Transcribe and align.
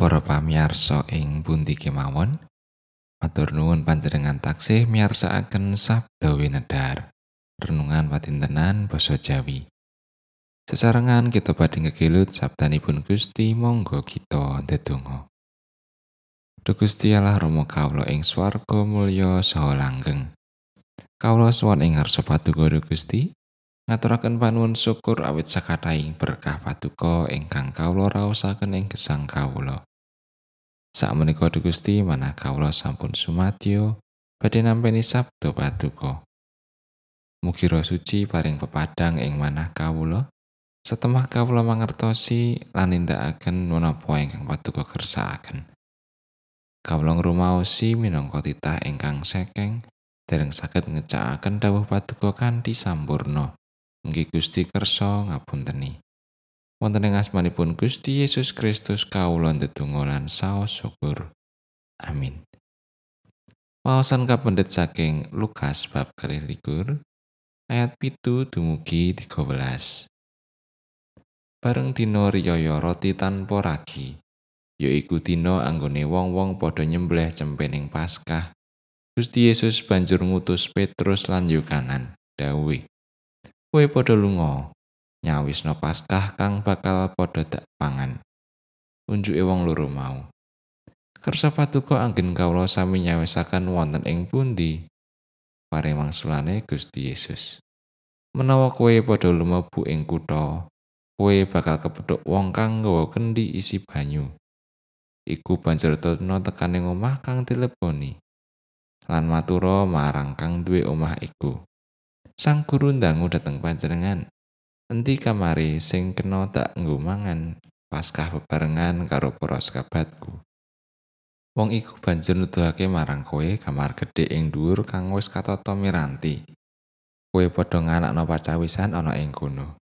para 0.00 0.24
pamirsa 0.24 1.04
ing 1.12 1.44
pundi 1.44 1.76
kemawon. 1.76 2.40
Matur 3.20 3.52
nuwun 3.52 3.84
panjenengan 3.84 4.40
taksih 4.40 4.88
miyarsakaken 4.88 5.76
Sabda 5.76 6.32
Winedhar. 6.40 7.12
Renungan 7.60 8.08
patintenan 8.08 8.88
basa 8.88 9.20
Jawi. 9.20 9.68
Sesarengan 10.64 11.28
kita 11.28 11.52
badhe 11.52 11.84
ngegilut 11.84 12.32
sabdanipun 12.32 13.04
Gusti 13.04 13.52
monggo 13.52 14.00
kita 14.00 14.64
ndedonga. 14.64 15.28
Duh 16.64 16.72
Gusti 16.72 17.12
Allah 17.12 17.36
Rama 17.36 17.68
kawula 17.68 18.08
ing 18.08 18.24
swarga 18.24 18.80
mulya 18.88 19.44
saha 19.44 19.76
langgeng. 19.76 20.32
Kawula 21.20 21.52
suwun 21.52 21.84
ing 21.84 22.00
ngarsa 22.00 22.24
paduka 22.24 22.72
Gusti, 22.80 23.36
ngaturaken 23.84 24.40
panuwun 24.40 24.72
syukur 24.72 25.20
awit 25.28 25.52
sakathahing 25.52 26.16
berkah 26.16 26.56
paduka 26.56 27.28
ingkang 27.28 27.76
kawula 27.76 28.08
raosaken 28.08 28.80
ing 28.80 28.88
gesang 28.88 29.28
kawula. 29.28 29.84
Sakmenika 30.90 31.46
Gusti 31.62 32.02
manah 32.02 32.34
kawula 32.34 32.74
sampun 32.74 33.14
sumadyo 33.14 34.02
badhe 34.42 34.66
nampi 34.66 34.98
sabda 35.06 35.54
paduka. 35.54 36.26
Mugi 37.40 37.70
roh 37.70 37.80
suci 37.80 38.26
paring 38.26 38.58
pepadang 38.58 39.16
ing 39.22 39.38
manah 39.38 39.70
kawula. 39.70 40.26
Setemah 40.80 41.30
kawula 41.30 41.62
mangertosi 41.62 42.56
lan 42.74 42.90
nindakaken 42.90 43.70
menapa 43.70 44.18
ingkang 44.18 44.44
paduka 44.44 44.82
kersakaken. 44.82 45.68
Kawula 46.80 47.16
ngrumaosi 47.20 47.94
minangka 47.94 48.42
titah 48.42 48.80
ingkang 48.82 49.22
sekeng 49.22 49.84
dereng 50.26 50.50
saged 50.50 50.88
ngecakaken 50.90 51.60
dawuh 51.62 51.84
paduka 51.86 52.34
kanthi 52.34 52.74
sampurna. 52.74 53.54
Mugi 54.02 54.26
Gusti 54.26 54.66
kersa 54.66 55.28
ngapunteni. 55.28 56.09
Wonten 56.80 57.04
ing 57.04 57.12
asmanipun 57.12 57.76
Gusti 57.76 58.24
Yesus 58.24 58.56
Kristus 58.56 59.04
kawula 59.04 59.52
ndedonga 59.52 60.08
lan 60.08 60.32
saos 60.32 60.72
syukur. 60.72 61.28
Amin. 62.00 62.40
Waosan 63.84 64.24
kapendet 64.24 64.72
saking 64.72 65.28
Lukas 65.28 65.84
bab 65.92 66.08
likur 66.24 67.04
ayat 67.68 68.00
pitu 68.00 68.48
dumugi 68.48 69.12
13. 69.12 70.08
Bareng 71.60 71.92
dina 71.92 72.32
riyaya 72.32 72.80
roti 72.80 73.12
tanpa 73.12 73.60
ragi, 73.60 74.16
yaiku 74.80 75.20
dina 75.20 75.68
anggone 75.68 76.08
wong-wong 76.08 76.56
padha 76.56 76.88
nyembelih 76.88 77.28
cempening 77.28 77.92
Paskah. 77.92 78.56
Gusti 79.12 79.52
Yesus 79.52 79.84
banjur 79.84 80.24
ngutus 80.24 80.72
Petrus 80.72 81.28
lan 81.28 81.52
Yohanan, 81.52 82.16
dawuh 82.40 82.80
kowe 83.68 83.84
padha 83.84 84.16
lunga 84.16 84.72
nyawisna 85.20 85.76
paskah 85.76 86.32
kang 86.36 86.64
bakal 86.64 87.12
padha 87.12 87.44
dak 87.44 87.64
pangan. 87.76 88.24
Unjuke 89.10 89.42
wong 89.44 89.68
loro 89.68 89.90
mau. 89.90 90.28
Kersa 91.20 91.52
patuko 91.52 92.00
anggen 92.00 92.32
kawula 92.32 92.64
sami 92.64 93.04
nyawisaken 93.04 93.68
wonten 93.68 94.06
ing 94.08 94.24
pundi? 94.24 94.88
Paring 95.68 96.00
mangsulane 96.00 96.64
Gusti 96.64 97.12
Yesus. 97.12 97.60
Menawa 98.32 98.72
kowe 98.72 98.94
padha 99.04 99.28
lumebu 99.28 99.84
ing 99.84 100.08
kutha 100.08 100.64
kowe 101.20 101.36
bakal 101.44 101.76
kepethuk 101.76 102.24
wong 102.24 102.48
kang 102.56 102.80
nggawa 102.80 103.12
kendi 103.12 103.52
isi 103.52 103.84
banyu? 103.84 104.32
Iku 105.28 105.60
banjur 105.60 106.00
tetno 106.00 106.40
tekaning 106.40 106.88
omah 106.88 107.20
kang 107.20 107.44
dileboni. 107.44 108.16
Lan 109.04 109.28
matura 109.28 109.84
marang 109.84 110.32
kang 110.32 110.64
duwe 110.64 110.80
omah 110.88 111.20
iku. 111.20 111.60
Sang 112.40 112.64
guru 112.64 112.96
ndangu 112.96 113.28
dhateng 113.28 113.60
panjenengan. 113.60 114.24
Endi 114.90 115.22
kamari 115.22 115.78
sing 115.78 116.18
kena 116.18 116.50
tak 116.50 116.74
nggo 116.74 116.98
mangan 116.98 117.62
Paskah 117.86 118.34
bebarengan 118.34 119.06
karo 119.06 119.30
para 119.30 119.62
sahabatku. 119.62 120.42
Wong 121.54 121.70
iku 121.70 122.02
banjur 122.02 122.34
nuduhake 122.34 122.90
marang 122.90 123.22
kowe 123.22 123.46
kamar 123.54 123.94
gedhe 123.94 124.26
ing 124.34 124.50
dhuwur 124.50 124.82
kang 124.82 125.14
wis 125.14 125.30
katata 125.30 125.78
miranti. 125.78 126.42
Kowe 127.30 127.46
padha 127.54 127.78
nganakno 127.86 128.26
pacawisan 128.26 128.98
ana 128.98 129.14
ing 129.14 129.30
kono. 129.30 129.78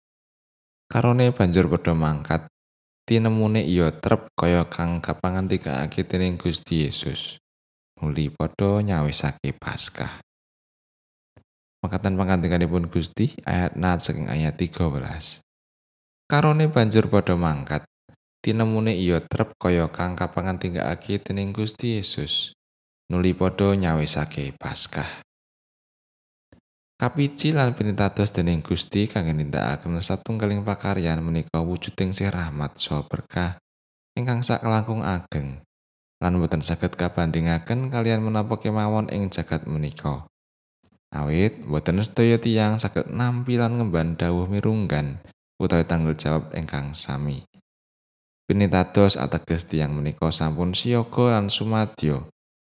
Karone 0.92 1.32
banjur 1.32 1.72
padha 1.72 1.96
mangkat 1.96 2.44
tinemune 3.08 3.64
iya 3.64 3.88
trep 3.88 4.28
kaya 4.36 4.68
kang 4.68 5.00
kapangantikake 5.00 6.04
dening 6.04 6.36
Gusti 6.36 6.84
Yesus. 6.84 7.40
Nuli 7.96 8.28
padha 8.28 8.84
nyawisake 8.84 9.56
Paskah. 9.56 10.27
Makatan 11.78 12.18
pangandikanipun 12.18 12.90
Gusti 12.90 13.38
ayat 13.46 13.78
nat 13.78 14.02
saking 14.02 14.26
ayat 14.26 14.58
13. 14.58 15.46
Karone 16.26 16.66
banjur 16.66 17.06
padha 17.06 17.38
mangkat. 17.38 17.86
Tinemune 18.42 18.98
iya 18.98 19.22
trep 19.22 19.54
kaya 19.54 19.86
kang 19.86 20.18
kapangantikake 20.18 21.22
dening 21.22 21.54
Gusti 21.54 22.02
Yesus. 22.02 22.54
Nuli 23.08 23.30
padha 23.30 23.78
nyawisake 23.78 24.58
Paskah. 24.58 25.22
Kapici 26.98 27.54
lan 27.54 27.78
pinitados 27.78 28.34
dening 28.34 28.58
Gusti 28.58 29.06
kangge 29.06 29.30
nindakaken 29.30 30.02
satunggaling 30.02 30.66
pakaryan 30.66 31.22
menika 31.22 31.62
wujuding 31.62 32.10
sih 32.10 32.26
rahmat 32.26 32.74
saha 32.74 33.06
berkah 33.06 33.54
ingkang 34.18 34.42
sak 34.42 34.66
langkung 34.66 35.06
ageng 35.06 35.62
lan 36.18 36.34
boten 36.42 36.58
saged 36.58 36.98
kabandingaken 36.98 37.86
kalian 37.94 38.18
menapa 38.18 38.58
kemawon 38.58 39.06
ing 39.14 39.30
jagat 39.30 39.62
menika. 39.70 40.26
Awit 41.08 41.64
boten 41.64 42.04
sedaya 42.04 42.36
tiyang 42.36 42.76
saged 42.76 43.08
nampilan 43.08 43.80
ngemban 43.80 44.20
dawuh 44.20 44.44
mirunggan 44.44 45.24
utawi 45.56 45.88
tanggung 45.88 46.12
jawab 46.12 46.52
ingkang 46.52 46.92
sami. 46.92 47.48
Pinitados 48.44 49.16
ateges 49.16 49.64
tiyang 49.68 49.96
menika 49.96 50.28
sampun 50.28 50.76
siyaga 50.76 51.36
lan 51.36 51.48
sumadyo 51.48 52.28